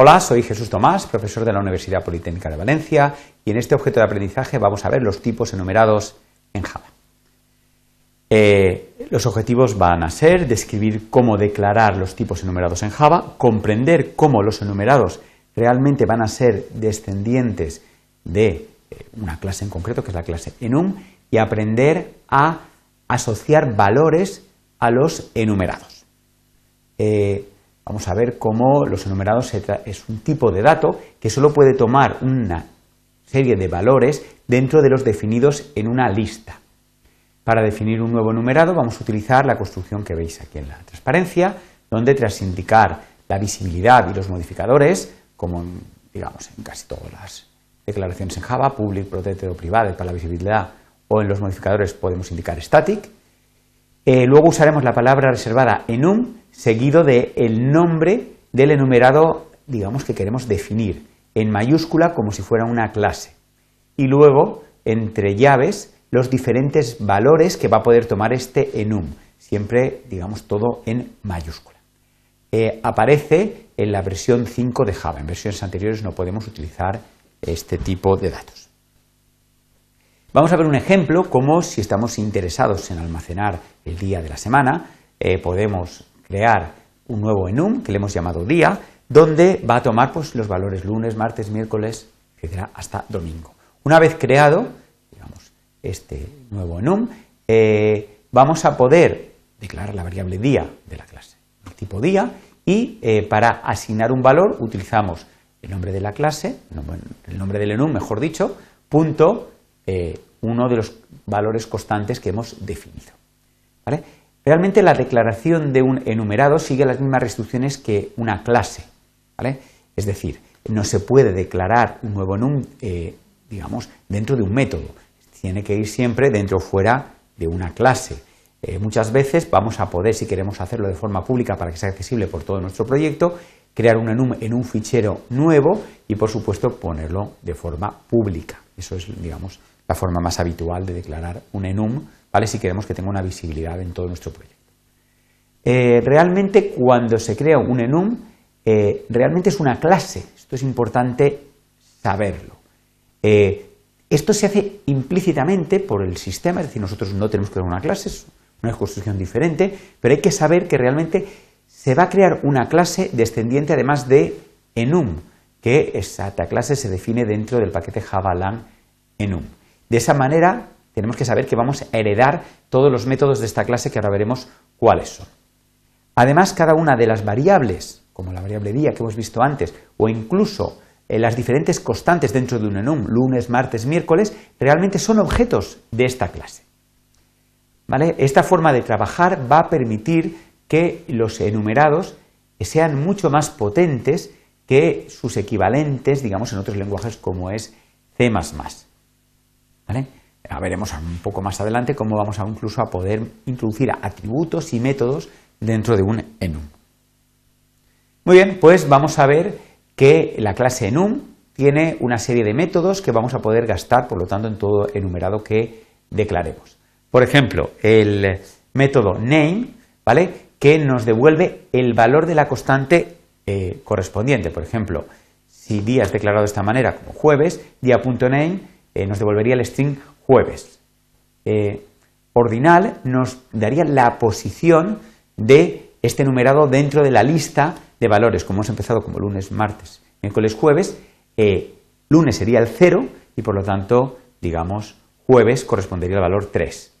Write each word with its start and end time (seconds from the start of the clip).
Hola, 0.00 0.20
soy 0.20 0.44
Jesús 0.44 0.70
Tomás, 0.70 1.08
profesor 1.08 1.44
de 1.44 1.52
la 1.52 1.58
Universidad 1.58 2.04
Politécnica 2.04 2.48
de 2.48 2.56
Valencia, 2.56 3.16
y 3.44 3.50
en 3.50 3.56
este 3.56 3.74
objeto 3.74 3.98
de 3.98 4.06
aprendizaje 4.06 4.56
vamos 4.56 4.84
a 4.84 4.90
ver 4.90 5.02
los 5.02 5.20
tipos 5.20 5.52
enumerados 5.52 6.14
en 6.52 6.62
Java. 6.62 6.84
Eh, 8.30 9.08
los 9.10 9.26
objetivos 9.26 9.76
van 9.76 10.04
a 10.04 10.10
ser 10.10 10.46
describir 10.46 11.10
cómo 11.10 11.36
declarar 11.36 11.96
los 11.96 12.14
tipos 12.14 12.44
enumerados 12.44 12.84
en 12.84 12.90
Java, 12.90 13.34
comprender 13.38 14.14
cómo 14.14 14.40
los 14.40 14.62
enumerados 14.62 15.18
realmente 15.56 16.06
van 16.06 16.22
a 16.22 16.28
ser 16.28 16.68
descendientes 16.74 17.82
de 18.22 18.68
eh, 18.92 19.06
una 19.20 19.40
clase 19.40 19.64
en 19.64 19.70
concreto, 19.70 20.04
que 20.04 20.10
es 20.10 20.14
la 20.14 20.22
clase 20.22 20.52
enum, 20.60 20.94
y 21.28 21.38
aprender 21.38 22.20
a 22.28 22.60
asociar 23.08 23.74
valores 23.74 24.46
a 24.78 24.92
los 24.92 25.32
enumerados. 25.34 26.04
Eh, 26.98 27.48
vamos 27.88 28.06
a 28.06 28.14
ver 28.14 28.38
cómo 28.38 28.84
los 28.84 29.06
enumerados 29.06 29.54
es 29.54 30.08
un 30.10 30.18
tipo 30.20 30.52
de 30.52 30.60
dato 30.60 31.00
que 31.18 31.30
solo 31.30 31.54
puede 31.54 31.72
tomar 31.72 32.18
una 32.20 32.66
serie 33.24 33.56
de 33.56 33.66
valores 33.66 34.24
dentro 34.46 34.82
de 34.82 34.90
los 34.90 35.04
definidos 35.04 35.72
en 35.74 35.88
una 35.88 36.10
lista. 36.10 36.60
Para 37.44 37.62
definir 37.62 38.02
un 38.02 38.12
nuevo 38.12 38.30
enumerado 38.30 38.74
vamos 38.74 39.00
a 39.00 39.04
utilizar 39.04 39.46
la 39.46 39.56
construcción 39.56 40.04
que 40.04 40.14
veis 40.14 40.38
aquí 40.42 40.58
en 40.58 40.68
la 40.68 40.78
transparencia, 40.84 41.56
donde 41.90 42.14
tras 42.14 42.42
indicar 42.42 43.00
la 43.26 43.38
visibilidad 43.38 44.06
y 44.10 44.14
los 44.14 44.28
modificadores, 44.28 45.14
como 45.34 45.64
digamos 46.12 46.50
en 46.56 46.64
casi 46.64 46.86
todas 46.86 47.10
las 47.10 47.46
declaraciones 47.86 48.36
en 48.36 48.42
Java, 48.42 48.76
public, 48.76 49.08
protected 49.08 49.50
o 49.50 49.54
private 49.54 49.94
para 49.94 50.06
la 50.06 50.12
visibilidad, 50.12 50.68
o 51.08 51.22
en 51.22 51.28
los 51.28 51.40
modificadores 51.40 51.94
podemos 51.94 52.30
indicar 52.30 52.60
static. 52.60 53.08
Eh, 54.10 54.24
luego 54.24 54.48
usaremos 54.48 54.84
la 54.84 54.94
palabra 54.94 55.30
reservada 55.30 55.84
enum 55.86 56.36
seguido 56.50 57.04
del 57.04 57.30
el 57.36 57.70
nombre 57.70 58.38
del 58.54 58.70
enumerado, 58.70 59.50
digamos, 59.66 60.02
que 60.02 60.14
queremos 60.14 60.48
definir, 60.48 61.06
en 61.34 61.50
mayúscula 61.50 62.14
como 62.14 62.30
si 62.30 62.40
fuera 62.40 62.64
una 62.64 62.90
clase. 62.90 63.34
Y 63.98 64.06
luego, 64.06 64.64
entre 64.86 65.36
llaves, 65.36 65.94
los 66.10 66.30
diferentes 66.30 67.04
valores 67.04 67.58
que 67.58 67.68
va 67.68 67.80
a 67.80 67.82
poder 67.82 68.06
tomar 68.06 68.32
este 68.32 68.80
enum, 68.80 69.10
siempre, 69.36 70.00
digamos, 70.08 70.44
todo 70.44 70.80
en 70.86 71.12
mayúscula. 71.22 71.76
Eh, 72.50 72.80
aparece 72.82 73.66
en 73.76 73.92
la 73.92 74.00
versión 74.00 74.46
5 74.46 74.86
de 74.86 74.94
Java. 74.94 75.20
En 75.20 75.26
versiones 75.26 75.62
anteriores 75.62 76.02
no 76.02 76.12
podemos 76.12 76.48
utilizar 76.48 76.98
este 77.42 77.76
tipo 77.76 78.16
de 78.16 78.30
datos. 78.30 78.67
Vamos 80.30 80.52
a 80.52 80.56
ver 80.56 80.66
un 80.66 80.74
ejemplo 80.74 81.24
como 81.30 81.62
si 81.62 81.80
estamos 81.80 82.18
interesados 82.18 82.90
en 82.90 82.98
almacenar 82.98 83.60
el 83.86 83.96
día 83.96 84.20
de 84.20 84.28
la 84.28 84.36
semana, 84.36 84.90
eh, 85.18 85.38
podemos 85.38 86.04
crear 86.22 86.74
un 87.06 87.22
nuevo 87.22 87.48
enum 87.48 87.82
que 87.82 87.92
le 87.92 87.96
hemos 87.96 88.12
llamado 88.12 88.44
día, 88.44 88.78
donde 89.08 89.64
va 89.68 89.76
a 89.76 89.82
tomar 89.82 90.12
pues, 90.12 90.34
los 90.34 90.46
valores 90.46 90.84
lunes, 90.84 91.16
martes, 91.16 91.50
miércoles, 91.50 92.10
etcétera, 92.36 92.68
hasta 92.74 93.06
domingo. 93.08 93.54
Una 93.84 93.98
vez 93.98 94.16
creado, 94.16 94.68
digamos, 95.10 95.50
este 95.82 96.28
nuevo 96.50 96.78
enum, 96.78 97.08
eh, 97.48 98.18
vamos 98.30 98.66
a 98.66 98.76
poder 98.76 99.32
declarar 99.58 99.94
la 99.94 100.02
variable 100.02 100.36
día 100.36 100.68
de 100.84 100.96
la 100.98 101.06
clase, 101.06 101.38
el 101.64 101.72
tipo 101.72 102.02
día, 102.02 102.32
y 102.66 102.98
eh, 103.00 103.26
para 103.26 103.62
asignar 103.64 104.12
un 104.12 104.20
valor 104.20 104.58
utilizamos 104.60 105.26
el 105.62 105.70
nombre 105.70 105.90
de 105.90 106.02
la 106.02 106.12
clase, 106.12 106.58
el 107.26 107.38
nombre 107.38 107.58
del 107.58 107.70
enum, 107.70 107.90
mejor 107.94 108.20
dicho, 108.20 108.58
punto 108.90 109.52
eh, 109.90 110.20
uno 110.42 110.68
de 110.68 110.76
los 110.76 110.98
valores 111.24 111.66
constantes 111.66 112.20
que 112.20 112.28
hemos 112.28 112.66
definido. 112.66 113.10
Realmente 114.44 114.82
la 114.82 114.92
declaración 114.92 115.72
de 115.72 115.80
un 115.80 116.02
enumerado 116.06 116.58
sigue 116.58 116.84
las 116.84 117.00
mismas 117.00 117.22
restricciones 117.22 117.78
que 117.78 118.12
una 118.18 118.42
clase. 118.42 118.84
Es 119.96 120.04
decir, 120.04 120.40
no 120.68 120.84
se 120.84 121.00
puede 121.00 121.32
declarar 121.32 122.00
un 122.02 122.12
nuevo 122.12 122.36
enum, 122.36 122.62
eh, 122.82 123.14
digamos, 123.48 123.88
dentro 124.10 124.36
de 124.36 124.42
un 124.42 124.52
método. 124.52 124.90
Tiene 125.40 125.64
que 125.64 125.74
ir 125.74 125.88
siempre 125.88 126.28
dentro 126.28 126.58
o 126.58 126.60
fuera 126.60 127.14
de 127.38 127.48
una 127.48 127.72
clase. 127.72 128.22
Eh, 128.60 128.78
muchas 128.78 129.10
veces 129.10 129.48
vamos 129.50 129.80
a 129.80 129.88
poder, 129.88 130.12
si 130.12 130.26
queremos 130.26 130.60
hacerlo 130.60 130.88
de 130.88 130.94
forma 130.94 131.24
pública 131.24 131.56
para 131.56 131.70
que 131.70 131.78
sea 131.78 131.88
accesible 131.88 132.26
por 132.26 132.42
todo 132.42 132.60
nuestro 132.60 132.84
proyecto, 132.84 133.38
crear 133.72 133.96
un 133.96 134.10
enum 134.10 134.34
en 134.38 134.52
un 134.52 134.64
fichero 134.64 135.22
nuevo 135.30 135.82
y, 136.06 136.14
por 136.14 136.28
supuesto, 136.28 136.78
ponerlo 136.78 137.32
de 137.40 137.54
forma 137.54 137.90
pública. 138.06 138.60
Eso 138.76 138.96
es, 138.96 139.06
digamos, 139.22 139.58
la 139.88 139.94
forma 139.94 140.20
más 140.20 140.38
habitual 140.38 140.84
de 140.84 140.94
declarar 140.94 141.42
un 141.52 141.64
enum, 141.64 142.04
¿vale? 142.30 142.46
Si 142.46 142.58
queremos 142.58 142.84
que 142.84 142.94
tenga 142.94 143.08
una 143.08 143.22
visibilidad 143.22 143.80
en 143.80 143.92
todo 143.92 144.06
nuestro 144.06 144.30
proyecto. 144.30 144.56
Eh, 145.64 146.00
realmente, 146.04 146.70
cuando 146.70 147.18
se 147.18 147.34
crea 147.34 147.58
un 147.58 147.80
enum, 147.80 148.16
eh, 148.64 149.06
realmente 149.08 149.48
es 149.48 149.58
una 149.58 149.80
clase. 149.80 150.22
Esto 150.36 150.56
es 150.56 150.62
importante 150.62 151.40
saberlo. 152.02 152.56
Eh, 153.22 153.64
esto 154.10 154.32
se 154.32 154.46
hace 154.46 154.80
implícitamente 154.86 155.80
por 155.80 156.02
el 156.02 156.16
sistema, 156.16 156.60
es 156.60 156.68
decir, 156.68 156.82
nosotros 156.82 157.12
no 157.14 157.28
tenemos 157.28 157.50
que 157.50 157.54
crear 157.54 157.66
una 157.66 157.80
clase, 157.80 158.08
es 158.08 158.26
una 158.62 158.72
construcción 158.72 159.18
diferente, 159.18 159.76
pero 160.00 160.14
hay 160.14 160.20
que 160.20 160.32
saber 160.32 160.68
que 160.68 160.78
realmente 160.78 161.26
se 161.66 161.94
va 161.94 162.04
a 162.04 162.08
crear 162.08 162.40
una 162.42 162.68
clase 162.68 163.10
descendiente 163.12 163.72
además 163.72 164.08
de 164.08 164.38
enum, 164.74 165.16
que 165.60 165.92
esta 165.94 166.32
clase 166.46 166.76
se 166.76 166.88
define 166.88 167.24
dentro 167.24 167.58
del 167.58 167.70
paquete 167.70 168.00
javalan 168.00 168.66
enum. 169.18 169.42
De 169.88 169.96
esa 169.96 170.14
manera 170.14 170.68
tenemos 170.94 171.16
que 171.16 171.24
saber 171.24 171.46
que 171.46 171.56
vamos 171.56 171.82
a 171.82 171.96
heredar 171.96 172.42
todos 172.68 172.90
los 172.90 173.06
métodos 173.06 173.40
de 173.40 173.46
esta 173.46 173.64
clase 173.64 173.90
que 173.90 173.98
ahora 173.98 174.10
veremos 174.10 174.48
cuáles 174.76 175.10
son. 175.10 175.26
Además, 176.16 176.52
cada 176.52 176.74
una 176.74 176.96
de 176.96 177.06
las 177.06 177.24
variables, 177.24 178.04
como 178.12 178.32
la 178.32 178.40
variable 178.40 178.72
día 178.72 178.90
que 178.90 179.02
hemos 179.02 179.14
visto 179.14 179.40
antes, 179.40 179.72
o 179.96 180.08
incluso 180.08 180.80
eh, 181.08 181.18
las 181.18 181.36
diferentes 181.36 181.78
constantes 181.78 182.32
dentro 182.32 182.58
de 182.58 182.66
un 182.66 182.76
enum, 182.78 183.06
lunes, 183.06 183.48
martes, 183.48 183.86
miércoles, 183.86 184.36
realmente 184.58 184.98
son 184.98 185.20
objetos 185.20 185.78
de 185.92 186.04
esta 186.04 186.28
clase. 186.28 186.64
Esta 188.18 188.42
forma 188.42 188.72
de 188.72 188.82
trabajar 188.82 189.50
va 189.50 189.60
a 189.60 189.70
permitir 189.70 190.36
que 190.66 191.04
los 191.08 191.40
enumerados 191.40 192.16
sean 192.60 193.02
mucho 193.02 193.30
más 193.30 193.48
potentes 193.48 194.34
que 194.66 195.06
sus 195.08 195.38
equivalentes, 195.38 196.22
digamos, 196.22 196.52
en 196.52 196.58
otros 196.58 196.76
lenguajes 196.76 197.16
como 197.16 197.50
es 197.50 197.74
C++. 198.18 198.30
¿Vale? 199.88 200.06
veremos 200.60 200.92
un 200.94 201.18
poco 201.18 201.42
más 201.42 201.60
adelante 201.60 201.94
cómo 201.94 202.16
vamos 202.16 202.38
a 202.38 202.46
incluso 202.46 202.80
a 202.80 202.90
poder 202.90 203.22
introducir 203.46 203.90
atributos 203.90 204.72
y 204.72 204.80
métodos 204.80 205.28
dentro 205.60 205.96
de 205.96 206.02
un 206.02 206.24
enum. 206.40 206.62
Muy 208.24 208.36
bien, 208.36 208.58
pues 208.60 208.88
vamos 208.88 209.18
a 209.18 209.26
ver 209.26 209.58
que 209.94 210.36
la 210.38 210.54
clase 210.54 210.88
enum 210.88 211.20
tiene 211.52 211.96
una 212.00 212.18
serie 212.18 212.44
de 212.44 212.54
métodos 212.54 213.02
que 213.02 213.12
vamos 213.12 213.34
a 213.34 213.40
poder 213.40 213.66
gastar, 213.66 214.06
por 214.06 214.18
lo 214.18 214.26
tanto, 214.26 214.48
en 214.48 214.58
todo 214.58 214.86
enumerado 214.94 215.42
que 215.42 215.82
declaremos. 216.10 216.78
Por 217.10 217.22
ejemplo, 217.22 217.70
el 217.82 218.40
método 218.74 219.14
name, 219.14 219.70
¿vale? 220.04 220.48
que 220.58 220.78
nos 220.78 221.04
devuelve 221.04 221.66
el 221.72 221.94
valor 221.94 222.26
de 222.26 222.34
la 222.34 222.48
constante 222.48 223.16
eh, 223.46 223.80
correspondiente. 223.84 224.50
Por 224.50 224.62
ejemplo, 224.62 225.06
si 225.46 225.80
día 225.80 226.02
es 226.02 226.12
declarado 226.12 226.42
de 226.42 226.48
esta 226.48 226.62
manera 226.62 226.96
como 226.96 227.12
jueves, 227.12 227.64
día.name 227.80 228.60
eh, 228.94 229.06
nos 229.06 229.18
devolvería 229.18 229.54
el 229.54 229.64
string 229.64 229.96
jueves. 230.26 230.80
Eh, 231.44 231.84
ordinal 232.32 233.00
nos 233.04 233.38
daría 233.52 233.84
la 233.84 234.18
posición 234.18 234.98
de 235.36 235.90
este 236.02 236.24
numerado 236.24 236.66
dentro 236.66 237.02
de 237.02 237.10
la 237.10 237.22
lista 237.22 237.74
de 237.98 238.08
valores, 238.08 238.44
como 238.44 238.58
hemos 238.58 238.68
empezado 238.68 239.00
como 239.00 239.18
lunes, 239.18 239.50
martes, 239.50 240.02
miércoles, 240.22 240.54
jueves. 240.54 241.00
lunes 242.08 242.36
sería 242.36 242.60
el 242.60 242.68
0 242.68 243.08
y 243.36 243.42
por 243.42 243.54
lo 243.54 243.62
tanto, 243.62 244.18
digamos, 244.40 244.96
jueves 245.26 245.64
correspondería 245.64 246.16
al 246.16 246.22
valor 246.22 246.46
3. 246.46 246.98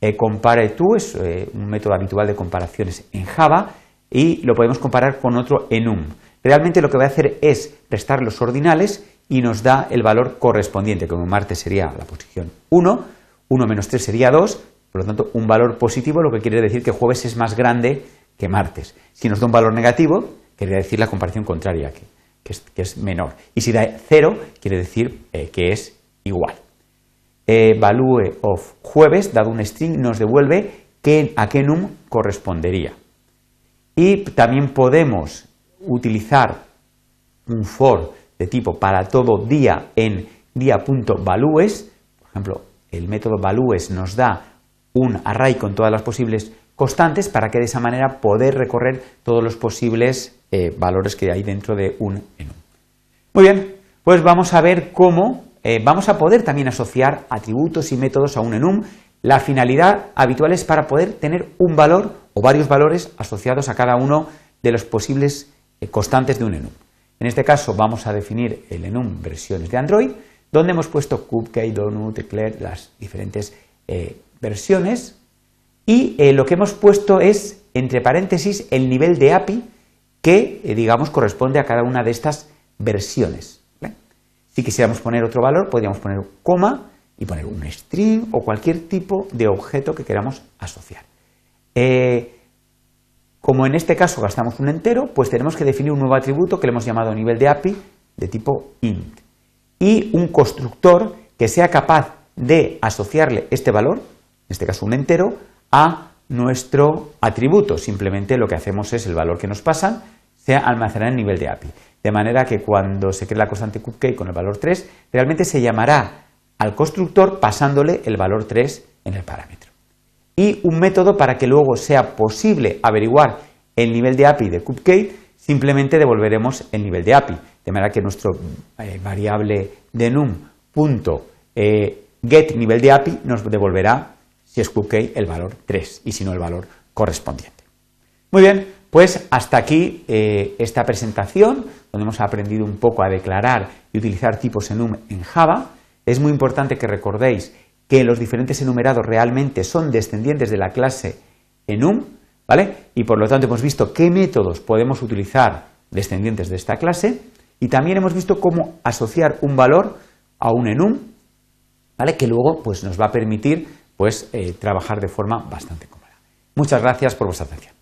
Eh, 0.00 0.16
compare 0.16 0.68
to 0.70 0.94
es 0.96 1.16
eh, 1.16 1.50
un 1.54 1.66
método 1.66 1.92
habitual 1.94 2.26
de 2.26 2.36
comparaciones 2.36 3.08
en 3.12 3.24
Java 3.24 3.74
y 4.08 4.40
lo 4.46 4.54
podemos 4.54 4.78
comparar 4.78 5.18
con 5.18 5.36
otro 5.36 5.66
enum. 5.70 6.04
Realmente 6.42 6.80
lo 6.80 6.88
que 6.88 6.98
va 6.98 7.04
a 7.04 7.08
hacer 7.08 7.38
es 7.42 7.78
restar 7.90 8.22
los 8.22 8.40
ordinales 8.40 9.04
y 9.28 9.42
nos 9.42 9.62
da 9.62 9.86
el 9.90 10.02
valor 10.02 10.38
correspondiente, 10.38 11.06
como 11.06 11.26
martes 11.26 11.58
sería 11.58 11.92
la 11.98 12.04
posición 12.04 12.50
1, 12.70 13.04
1 13.48 13.66
menos 13.66 13.88
3 13.88 14.02
sería 14.02 14.30
2, 14.30 14.64
por 14.92 15.02
lo 15.02 15.06
tanto 15.06 15.30
un 15.34 15.46
valor 15.46 15.78
positivo 15.78 16.22
lo 16.22 16.30
que 16.30 16.40
quiere 16.40 16.60
decir 16.62 16.82
que 16.82 16.90
jueves 16.90 17.24
es 17.24 17.36
más 17.36 17.56
grande 17.56 18.04
que 18.36 18.48
martes. 18.48 18.94
Si 19.12 19.28
nos 19.28 19.40
da 19.40 19.46
un 19.46 19.52
valor 19.52 19.74
negativo, 19.74 20.36
quiere 20.56 20.76
decir 20.76 20.98
la 20.98 21.08
comparación 21.08 21.44
contraria, 21.44 21.92
que, 21.92 22.02
es, 22.76 22.96
menor. 22.96 23.34
Y 23.54 23.60
si 23.60 23.72
da 23.72 23.86
0, 24.08 24.38
quiere 24.60 24.78
decir 24.78 25.26
eh, 25.32 25.50
que 25.50 25.72
es 25.72 25.98
igual 26.24 26.54
value 27.78 28.36
of 28.42 28.74
jueves, 28.82 29.32
dado 29.32 29.50
un 29.50 29.64
string, 29.64 29.98
nos 29.98 30.18
devuelve 30.18 30.88
a 31.36 31.48
qué 31.48 31.62
num 31.62 31.88
correspondería. 32.08 32.92
Y 33.96 34.24
también 34.34 34.68
podemos 34.74 35.48
utilizar 35.80 36.66
un 37.46 37.64
for 37.64 38.12
de 38.38 38.46
tipo 38.46 38.78
para 38.78 39.08
todo 39.08 39.44
día 39.46 39.90
en 39.96 40.28
día.values. 40.54 41.90
Por 42.20 42.28
ejemplo, 42.30 42.62
el 42.90 43.08
método 43.08 43.36
values 43.40 43.90
nos 43.90 44.16
da 44.16 44.44
un 44.94 45.20
array 45.24 45.54
con 45.54 45.74
todas 45.74 45.92
las 45.92 46.02
posibles 46.02 46.52
constantes 46.74 47.28
para 47.28 47.48
que 47.48 47.58
de 47.58 47.64
esa 47.64 47.80
manera 47.80 48.20
poder 48.20 48.54
recorrer 48.54 49.02
todos 49.22 49.42
los 49.42 49.56
posibles 49.56 50.38
eh, 50.50 50.74
valores 50.76 51.16
que 51.16 51.32
hay 51.32 51.42
dentro 51.42 51.74
de 51.74 51.96
un 51.98 52.22
enum. 52.38 52.54
Muy 53.34 53.44
bien, 53.44 53.76
pues 54.04 54.22
vamos 54.22 54.54
a 54.54 54.60
ver 54.60 54.92
cómo 54.92 55.44
eh, 55.62 55.80
vamos 55.84 56.08
a 56.08 56.18
poder 56.18 56.42
también 56.42 56.68
asociar 56.68 57.26
atributos 57.28 57.92
y 57.92 57.96
métodos 57.96 58.36
a 58.36 58.40
un 58.40 58.54
enum. 58.54 58.82
La 59.22 59.40
finalidad 59.40 60.06
habitual 60.14 60.52
es 60.52 60.64
para 60.64 60.86
poder 60.86 61.12
tener 61.14 61.48
un 61.58 61.74
valor 61.74 62.12
o 62.32 62.40
varios 62.40 62.68
valores 62.68 63.12
asociados 63.18 63.68
a 63.68 63.74
cada 63.74 63.96
uno 63.96 64.28
de 64.62 64.72
los 64.72 64.84
posibles 64.84 65.52
eh, 65.80 65.88
constantes 65.88 66.38
de 66.38 66.44
un 66.44 66.54
enum. 66.54 66.70
En 67.20 67.26
este 67.26 67.44
caso 67.44 67.74
vamos 67.74 68.06
a 68.06 68.12
definir 68.12 68.64
el 68.70 68.84
enum 68.84 69.20
versiones 69.20 69.70
de 69.70 69.76
Android, 69.76 70.10
donde 70.52 70.72
hemos 70.72 70.88
puesto 70.88 71.26
Cupcake, 71.26 71.72
Donut, 71.72 72.18
Eclair, 72.18 72.60
las 72.60 72.92
diferentes 72.98 73.54
versiones 74.40 75.18
y 75.88 76.16
eh, 76.18 76.34
lo 76.34 76.44
que 76.44 76.52
hemos 76.52 76.74
puesto 76.74 77.18
es, 77.18 77.64
entre 77.72 78.02
paréntesis, 78.02 78.68
el 78.70 78.90
nivel 78.90 79.18
de 79.18 79.32
API 79.32 79.64
que, 80.20 80.60
eh, 80.62 80.74
digamos, 80.74 81.08
corresponde 81.08 81.58
a 81.58 81.64
cada 81.64 81.82
una 81.82 82.04
de 82.04 82.10
estas 82.10 82.50
versiones. 82.78 83.64
Si 84.50 84.62
quisiéramos 84.62 85.00
poner 85.00 85.24
otro 85.24 85.40
valor, 85.40 85.70
podríamos 85.70 85.98
poner 85.98 86.18
coma 86.42 86.90
y 87.16 87.24
poner 87.24 87.46
un 87.46 87.62
string 87.70 88.26
o 88.32 88.40
cualquier 88.40 88.88
tipo 88.88 89.28
de 89.32 89.48
objeto 89.48 89.94
que 89.94 90.04
queramos 90.04 90.42
asociar. 90.58 91.04
Eh, 91.74 92.37
como 93.58 93.66
en 93.66 93.74
este 93.74 93.96
caso 93.96 94.20
gastamos 94.20 94.60
un 94.60 94.68
entero, 94.68 95.08
pues 95.12 95.30
tenemos 95.30 95.56
que 95.56 95.64
definir 95.64 95.90
un 95.90 95.98
nuevo 95.98 96.14
atributo 96.14 96.60
que 96.60 96.68
le 96.68 96.70
hemos 96.70 96.84
llamado 96.84 97.12
nivel 97.12 97.40
de 97.40 97.48
API 97.48 97.76
de 98.16 98.28
tipo 98.28 98.74
int 98.82 99.18
y 99.80 100.16
un 100.16 100.28
constructor 100.28 101.16
que 101.36 101.48
sea 101.48 101.66
capaz 101.66 102.14
de 102.36 102.78
asociarle 102.80 103.48
este 103.50 103.72
valor, 103.72 103.96
en 103.96 104.46
este 104.48 104.64
caso 104.64 104.86
un 104.86 104.92
entero, 104.92 105.34
a 105.72 106.12
nuestro 106.28 107.14
atributo. 107.20 107.78
Simplemente 107.78 108.38
lo 108.38 108.46
que 108.46 108.54
hacemos 108.54 108.92
es 108.92 109.08
el 109.08 109.16
valor 109.16 109.38
que 109.38 109.48
nos 109.48 109.60
pasan 109.60 110.04
se 110.36 110.54
almacenará 110.54 111.10
en 111.10 111.16
nivel 111.16 111.40
de 111.40 111.48
API. 111.48 111.68
De 112.00 112.12
manera 112.12 112.44
que 112.44 112.60
cuando 112.60 113.10
se 113.10 113.26
cree 113.26 113.38
la 113.38 113.48
constante 113.48 113.80
cupcake 113.80 114.14
con 114.14 114.28
el 114.28 114.34
valor 114.34 114.58
3, 114.58 114.88
realmente 115.12 115.44
se 115.44 115.60
llamará 115.60 116.26
al 116.58 116.76
constructor 116.76 117.40
pasándole 117.40 118.02
el 118.04 118.16
valor 118.16 118.44
3 118.44 118.84
en 119.04 119.14
el 119.14 119.24
parámetro. 119.24 119.72
Y 120.36 120.60
un 120.62 120.78
método 120.78 121.16
para 121.16 121.36
que 121.36 121.48
luego 121.48 121.74
sea 121.74 122.14
posible 122.14 122.78
averiguar 122.84 123.47
el 123.82 123.92
nivel 123.92 124.16
de 124.16 124.26
API 124.26 124.48
de 124.48 124.60
cupcake, 124.60 125.12
simplemente 125.36 125.98
devolveremos 125.98 126.66
el 126.72 126.82
nivel 126.82 127.04
de 127.04 127.14
API. 127.14 127.34
De 127.64 127.70
manera 127.70 127.92
que 127.92 128.00
nuestro 128.00 128.32
eh, 128.76 128.98
variable 129.02 129.70
de 129.92 130.10
num 130.10 130.34
punto, 130.72 131.26
eh, 131.54 132.06
get 132.26 132.56
nivel 132.56 132.80
de 132.80 132.90
API 132.90 133.20
nos 133.22 133.44
devolverá 133.44 134.16
si 134.44 134.60
es 134.60 134.68
cupcake, 134.68 135.16
el 135.16 135.26
valor 135.26 135.54
3 135.64 136.02
y 136.06 136.12
si 136.12 136.24
no 136.24 136.32
el 136.32 136.40
valor 136.40 136.66
correspondiente. 136.92 137.62
Muy 138.32 138.42
bien, 138.42 138.66
pues 138.90 139.28
hasta 139.30 139.58
aquí 139.58 140.04
eh, 140.08 140.56
esta 140.58 140.82
presentación 140.82 141.66
donde 141.92 142.02
hemos 142.02 142.20
aprendido 142.20 142.64
un 142.64 142.78
poco 142.78 143.04
a 143.04 143.08
declarar 143.08 143.68
y 143.92 143.98
utilizar 143.98 144.40
tipos 144.40 144.70
enum 144.72 144.96
en 145.08 145.22
Java. 145.22 145.70
Es 146.04 146.18
muy 146.18 146.32
importante 146.32 146.76
que 146.76 146.88
recordéis 146.88 147.54
que 147.86 148.02
los 148.02 148.18
diferentes 148.18 148.60
enumerados 148.60 149.06
realmente 149.06 149.62
son 149.62 149.92
descendientes 149.92 150.50
de 150.50 150.56
la 150.56 150.70
clase 150.70 151.16
enum, 151.68 152.17
Y 152.94 153.04
por 153.04 153.18
lo 153.18 153.28
tanto 153.28 153.46
hemos 153.46 153.60
visto 153.60 153.92
qué 153.92 154.10
métodos 154.10 154.60
podemos 154.60 155.02
utilizar 155.02 155.66
descendientes 155.90 156.48
de 156.48 156.56
esta 156.56 156.76
clase 156.76 157.20
y 157.60 157.68
también 157.68 157.98
hemos 157.98 158.14
visto 158.14 158.40
cómo 158.40 158.78
asociar 158.84 159.36
un 159.42 159.54
valor 159.54 159.98
a 160.38 160.52
un 160.52 160.66
enum, 160.66 160.98
¿vale? 161.98 162.16
Que 162.16 162.26
luego 162.26 162.62
pues, 162.62 162.84
nos 162.84 162.98
va 162.98 163.06
a 163.06 163.12
permitir 163.12 163.68
pues, 163.96 164.30
eh, 164.32 164.54
trabajar 164.54 164.98
de 165.00 165.08
forma 165.08 165.44
bastante 165.50 165.88
cómoda. 165.88 166.16
Muchas 166.54 166.80
gracias 166.80 167.14
por 167.14 167.26
vuestra 167.26 167.46
atención. 167.46 167.77